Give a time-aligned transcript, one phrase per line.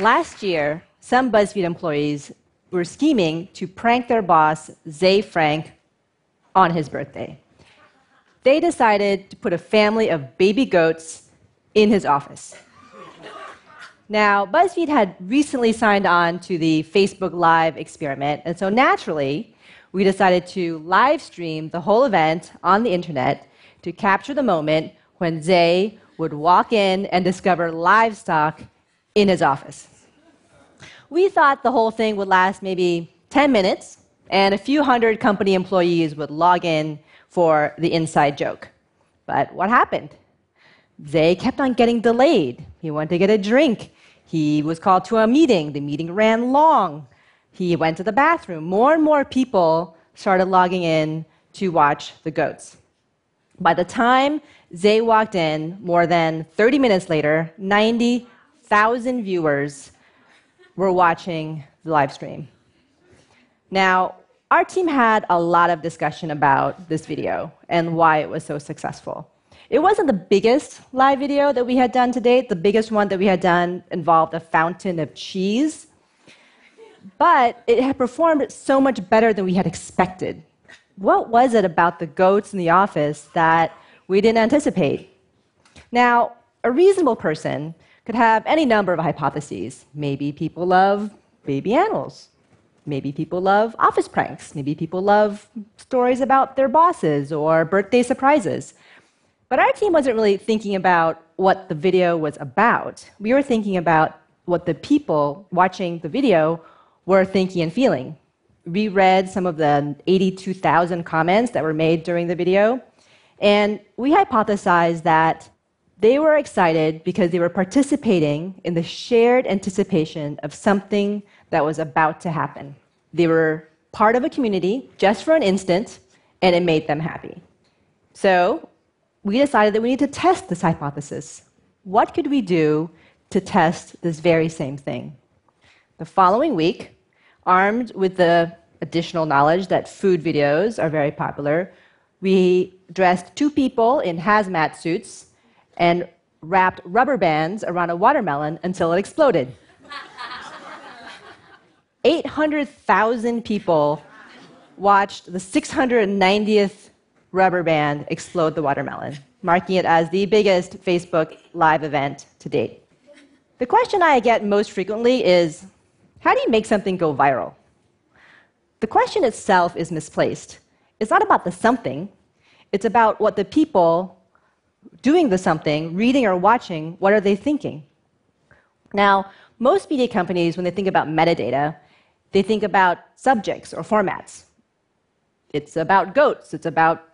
[0.00, 2.30] Last year, some BuzzFeed employees
[2.70, 5.72] were scheming to prank their boss, Ze Frank,
[6.54, 7.40] on his birthday.
[8.44, 11.30] They decided to put a family of baby goats
[11.74, 12.54] in his office.
[14.08, 19.52] Now, BuzzFeed had recently signed on to the Facebook Live experiment, and so naturally,
[19.90, 23.48] we decided to live stream the whole event on the internet
[23.82, 28.60] to capture the moment when Ze would walk in and discover livestock
[29.14, 29.97] in his office.
[31.10, 33.98] We thought the whole thing would last maybe 10 minutes,
[34.30, 36.98] and a few hundred company employees would log in
[37.30, 38.68] for the inside joke.
[39.24, 40.10] But what happened?
[41.06, 42.64] Ze kept on getting delayed.
[42.80, 43.92] He went to get a drink.
[44.26, 45.72] He was called to a meeting.
[45.72, 47.06] The meeting ran long.
[47.52, 48.64] He went to the bathroom.
[48.64, 51.24] More and more people started logging in
[51.54, 52.76] to watch the goats.
[53.58, 54.42] By the time
[54.76, 59.92] Ze walked in, more than 30 minutes later, 90,000 viewers
[60.78, 62.46] were watching the live stream.
[63.68, 64.14] Now,
[64.52, 68.58] our team had a lot of discussion about this video and why it was so
[68.60, 69.28] successful.
[69.70, 72.48] It wasn't the biggest live video that we had done to date.
[72.48, 75.88] The biggest one that we had done involved a fountain of cheese.
[77.18, 80.44] But it had performed so much better than we had expected.
[80.94, 85.10] What was it about the goats in the office that we didn't anticipate?
[85.90, 87.74] Now, a reasonable person
[88.08, 89.84] could have any number of hypotheses.
[89.92, 91.10] Maybe people love
[91.44, 92.30] baby animals.
[92.86, 94.54] Maybe people love office pranks.
[94.54, 98.72] Maybe people love stories about their bosses or birthday surprises.
[99.50, 103.06] But our team wasn't really thinking about what the video was about.
[103.20, 106.62] We were thinking about what the people watching the video
[107.04, 108.16] were thinking and feeling.
[108.64, 112.82] We read some of the 82,000 comments that were made during the video,
[113.38, 115.50] and we hypothesized that
[116.00, 121.78] they were excited because they were participating in the shared anticipation of something that was
[121.78, 122.76] about to happen.
[123.12, 125.98] They were part of a community just for an instant,
[126.40, 127.42] and it made them happy.
[128.12, 128.68] So
[129.24, 131.42] we decided that we need to test this hypothesis.
[131.82, 132.90] What could we do
[133.30, 135.16] to test this very same thing?
[135.98, 136.96] The following week,
[137.44, 141.72] armed with the additional knowledge that food videos are very popular,
[142.20, 145.27] we dressed two people in hazmat suits
[145.78, 146.06] and
[146.42, 149.54] wrapped rubber bands around a watermelon until it exploded.
[152.04, 154.02] 800,000 people
[154.76, 156.90] watched the 690th
[157.32, 162.84] rubber band explode the watermelon, marking it as the biggest Facebook live event to date.
[163.58, 165.66] The question I get most frequently is
[166.20, 167.54] how do you make something go viral?
[168.80, 170.60] The question itself is misplaced.
[171.00, 172.08] It's not about the something,
[172.72, 174.17] it's about what the people
[175.02, 177.84] doing the something, reading or watching, what are they thinking?
[178.92, 181.76] Now, most media companies, when they think about metadata,
[182.32, 184.44] they think about subjects or formats.
[185.52, 187.04] It's about goats, it's about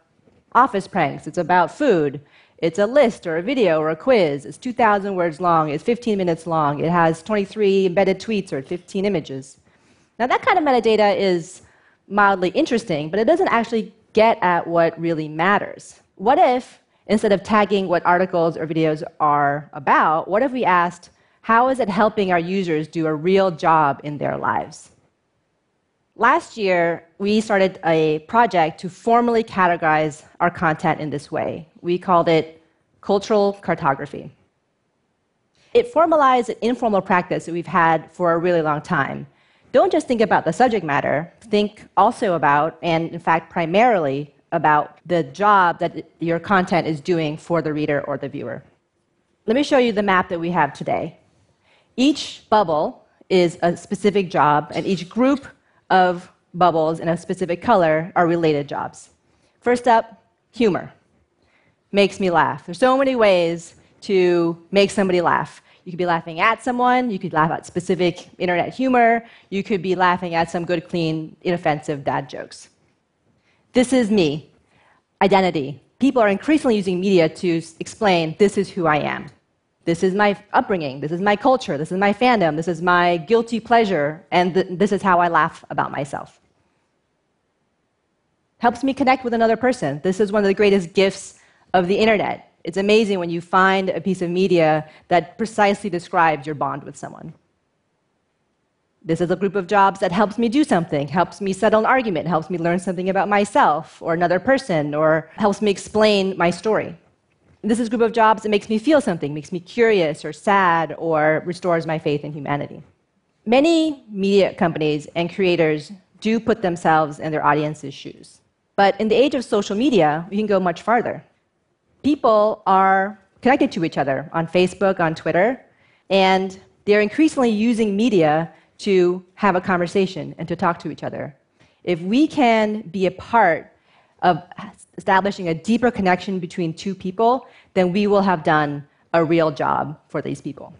[0.52, 2.20] office pranks, it's about food,
[2.58, 6.18] it's a list or a video or a quiz, it's 2,000 words long, it's 15
[6.18, 9.58] minutes long, it has 23 embedded tweets or 15 images.
[10.18, 11.62] Now, that kind of metadata is
[12.08, 16.00] mildly interesting, but it doesn't actually get at what really matters.
[16.16, 21.10] What if, instead of tagging what articles or videos are about, what if we asked,
[21.42, 24.90] how is it helping our users do a real job in their lives?
[26.16, 31.68] Last year, we started a project to formally categorize our content in this way.
[31.80, 32.62] We called it
[33.00, 34.30] cultural cartography.
[35.74, 39.26] It formalized an informal practice that we've had for a really long time.
[39.72, 44.98] Don't just think about the subject matter, think also about, and in fact, primarily about
[45.04, 48.62] the job that your content is doing for the reader or the viewer.
[49.46, 51.18] Let me show you the map that we have today.
[51.96, 55.46] Each bubble is a specific job, and each group
[55.90, 59.10] of bubbles in a specific color are related jobs.
[59.60, 60.22] First up,
[60.52, 60.92] humor.
[61.92, 62.64] Makes me laugh.
[62.64, 65.62] There's so many ways to make somebody laugh.
[65.84, 69.82] You could be laughing at someone, you could laugh at specific internet humor, you could
[69.82, 72.70] be laughing at some good, clean, inoffensive dad jokes.
[73.74, 74.50] This is me.
[75.20, 75.82] Identity.
[75.98, 79.26] People are increasingly using media to explain this is who I am.
[79.84, 81.00] This is my upbringing.
[81.00, 81.76] This is my culture.
[81.76, 82.56] This is my fandom.
[82.56, 84.24] This is my guilty pleasure.
[84.30, 86.40] And th- this is how I laugh about myself.
[88.58, 90.00] Helps me connect with another person.
[90.04, 91.40] This is one of the greatest gifts
[91.74, 92.52] of the internet.
[92.62, 96.96] It's amazing when you find a piece of media that precisely describes your bond with
[96.96, 97.34] someone.
[99.06, 101.86] This is a group of jobs that helps me do something, helps me settle an
[101.86, 106.50] argument, helps me learn something about myself or another person, or helps me explain my
[106.50, 106.96] story.
[107.62, 110.32] this is a group of jobs that makes me feel something, makes me curious or
[110.32, 112.82] sad or restores my faith in humanity.
[113.46, 118.40] Many media companies and creators do put themselves in their audience's shoes.
[118.76, 121.22] But in the age of social media, we can go much farther.
[122.02, 125.60] People are connected to each other on Facebook, on Twitter,
[126.08, 131.36] and they're increasingly using media to have a conversation and to talk to each other.
[131.84, 133.72] If we can be a part
[134.22, 134.42] of
[134.96, 139.98] establishing a deeper connection between two people, then we will have done a real job
[140.08, 140.74] for these people.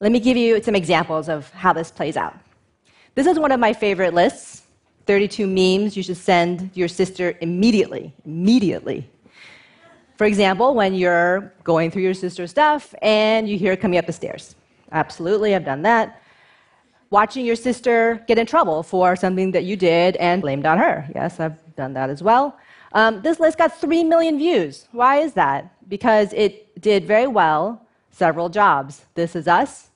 [0.00, 2.36] Let me give you some examples of how this plays out.
[3.14, 4.62] This is one of my favorite lists
[5.06, 8.14] 32 memes you should send your sister immediately.
[8.24, 9.08] Immediately.
[10.16, 14.12] For example, when you're going through your sister's stuff and you hear coming up the
[14.12, 14.54] stairs.
[14.92, 16.22] Absolutely, I've done that.
[17.14, 21.08] Watching your sister get in trouble for something that you did and blamed on her.
[21.14, 22.58] Yes, I've done that as well.
[22.90, 24.88] Um, this list got 3 million views.
[24.90, 25.60] Why is that?
[25.88, 27.80] Because it did very well
[28.10, 29.04] several jobs.
[29.14, 29.90] This is us,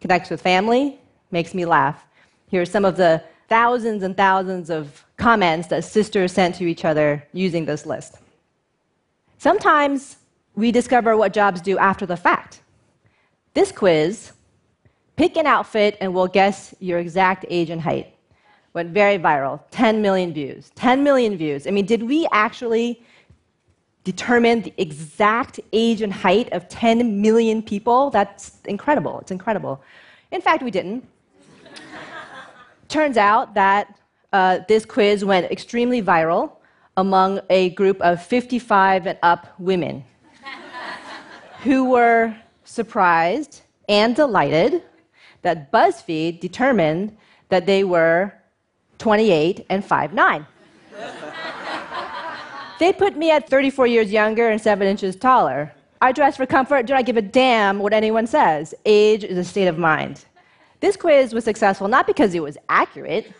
[0.00, 0.98] connects with family,
[1.30, 2.04] makes me laugh.
[2.48, 6.84] Here are some of the thousands and thousands of comments that sisters sent to each
[6.84, 8.16] other using this list.
[9.38, 10.16] Sometimes
[10.56, 12.60] we discover what jobs do after the fact.
[13.54, 14.32] This quiz,
[15.20, 18.14] pick an outfit and we'll guess your exact age and height
[18.72, 20.70] went very viral 10 million views.
[20.76, 21.66] 10 million views.
[21.66, 23.02] I mean, did we actually
[24.02, 28.08] determine the exact age and height of 10 million people?
[28.08, 29.20] That's incredible.
[29.20, 29.82] It's incredible.
[30.30, 31.06] In fact, we didn't.
[32.88, 33.94] Turns out that
[34.32, 36.52] uh, this quiz went extremely viral
[36.96, 40.02] among a group of 55 and up women
[41.62, 42.34] who were
[42.64, 44.82] surprised and delighted
[45.42, 47.16] that BuzzFeed determined
[47.48, 48.32] that they were
[49.00, 50.46] 28, and 5'9.
[52.78, 55.72] they put me at 34 years younger and 7 inches taller.
[56.02, 58.74] I dress for comfort, do not give a damn what anyone says.
[58.84, 60.24] Age is a state of mind.
[60.80, 63.32] This quiz was successful not because it was accurate,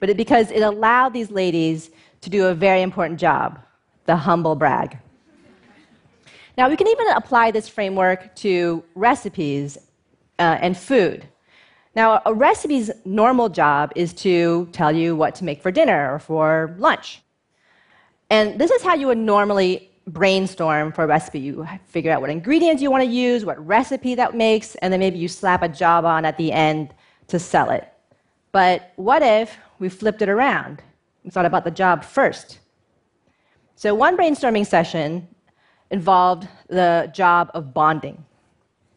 [0.00, 1.90] but because it allowed these ladies
[2.20, 3.58] to do a very important job
[4.06, 4.98] the humble brag.
[6.58, 9.78] Now, we can even apply this framework to recipes
[10.38, 11.26] uh, and food.
[11.96, 16.18] Now, a recipe's normal job is to tell you what to make for dinner or
[16.18, 17.22] for lunch.
[18.30, 21.38] And this is how you would normally brainstorm for a recipe.
[21.38, 25.00] You figure out what ingredients you want to use, what recipe that makes, and then
[25.00, 26.92] maybe you slap a job on at the end
[27.28, 27.88] to sell it.
[28.50, 30.82] But what if we flipped it around
[31.22, 32.58] and thought about the job first?
[33.76, 35.26] So, one brainstorming session
[35.90, 38.24] involved the job of bonding.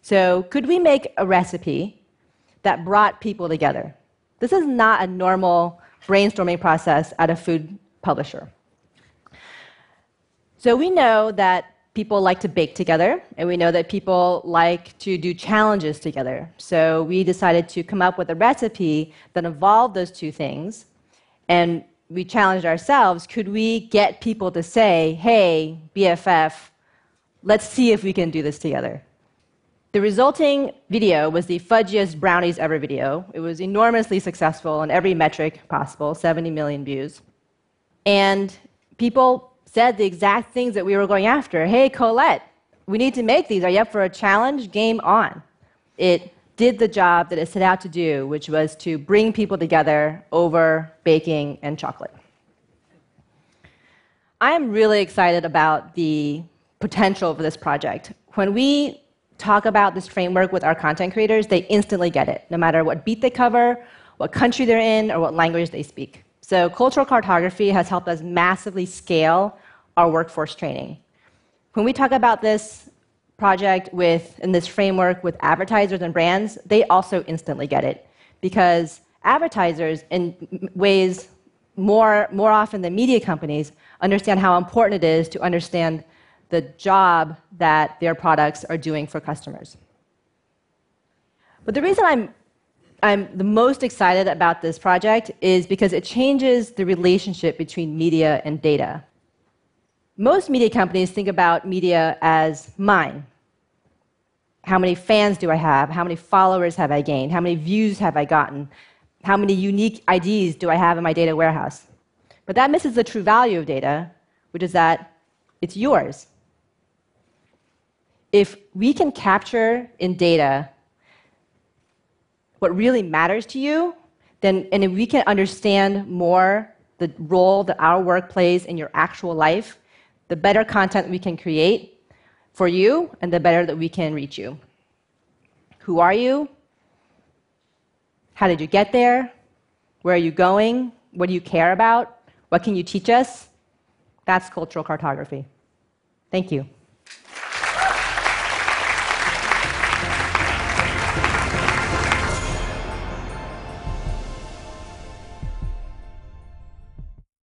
[0.01, 1.96] So, could we make a recipe
[2.63, 3.95] that brought people together.
[4.39, 8.51] This is not a normal brainstorming process at a food publisher.
[10.57, 14.97] So we know that people like to bake together, and we know that people like
[14.99, 16.47] to do challenges together.
[16.57, 20.85] So we decided to come up with a recipe that involved those two things,
[21.49, 26.53] and we challenged ourselves could we get people to say, hey, BFF,
[27.43, 29.01] let's see if we can do this together?
[29.93, 33.25] The resulting video was the fudgiest brownies ever video.
[33.33, 37.21] It was enormously successful on every metric possible 70 million views.
[38.05, 38.55] And
[38.97, 41.65] people said the exact things that we were going after.
[41.65, 42.43] Hey, Colette,
[42.85, 43.63] we need to make these.
[43.63, 44.71] Are you up for a challenge?
[44.71, 45.41] Game on.
[45.97, 49.57] It did the job that it set out to do, which was to bring people
[49.57, 52.13] together over baking and chocolate.
[54.41, 56.43] I am really excited about the
[56.79, 58.13] potential for this project.
[58.33, 59.01] When we
[59.37, 63.05] talk about this framework with our content creators, they instantly get it, no matter what
[63.05, 63.83] beat they cover,
[64.17, 66.23] what country they're in, or what language they speak.
[66.41, 69.57] So, cultural cartography has helped us massively scale
[69.97, 70.97] our workforce training.
[71.73, 72.89] When we talk about this
[73.37, 78.07] project with, in this framework with advertisers and brands, they also instantly get it
[78.41, 81.27] because advertisers, in ways
[81.75, 86.03] more, more often than media companies, understand how important it is to understand
[86.49, 89.77] the job that their products are doing for customers.
[91.65, 92.33] But the reason I'm,
[93.03, 98.41] I'm the most excited about this project is because it changes the relationship between media
[98.45, 99.03] and data.
[100.15, 103.25] Most media companies think about media as mine.
[104.63, 105.89] How many fans do I have?
[105.89, 107.31] How many followers have I gained?
[107.31, 108.69] How many views have I gotten?
[109.23, 111.87] How many unique IDs do I have in my data warehouse?
[112.45, 114.09] But that misses the true value of data,
[114.51, 115.11] which is that
[115.61, 116.27] it's yours
[118.37, 120.69] if we can capture in data
[122.59, 123.95] what really matters to you,
[124.41, 128.89] then and if we can understand more the role that our work plays in your
[128.93, 129.79] actual life,
[130.27, 131.97] the better content we can create,
[132.57, 134.57] for you and the better that we can reach you.
[135.85, 136.49] Who are you?
[138.33, 139.31] How did you get there?
[140.01, 140.91] Where are you going?
[141.11, 142.17] What do you care about?
[142.49, 143.49] What can you teach us?
[144.25, 145.45] That's cultural cartography.
[146.31, 146.67] Thank you.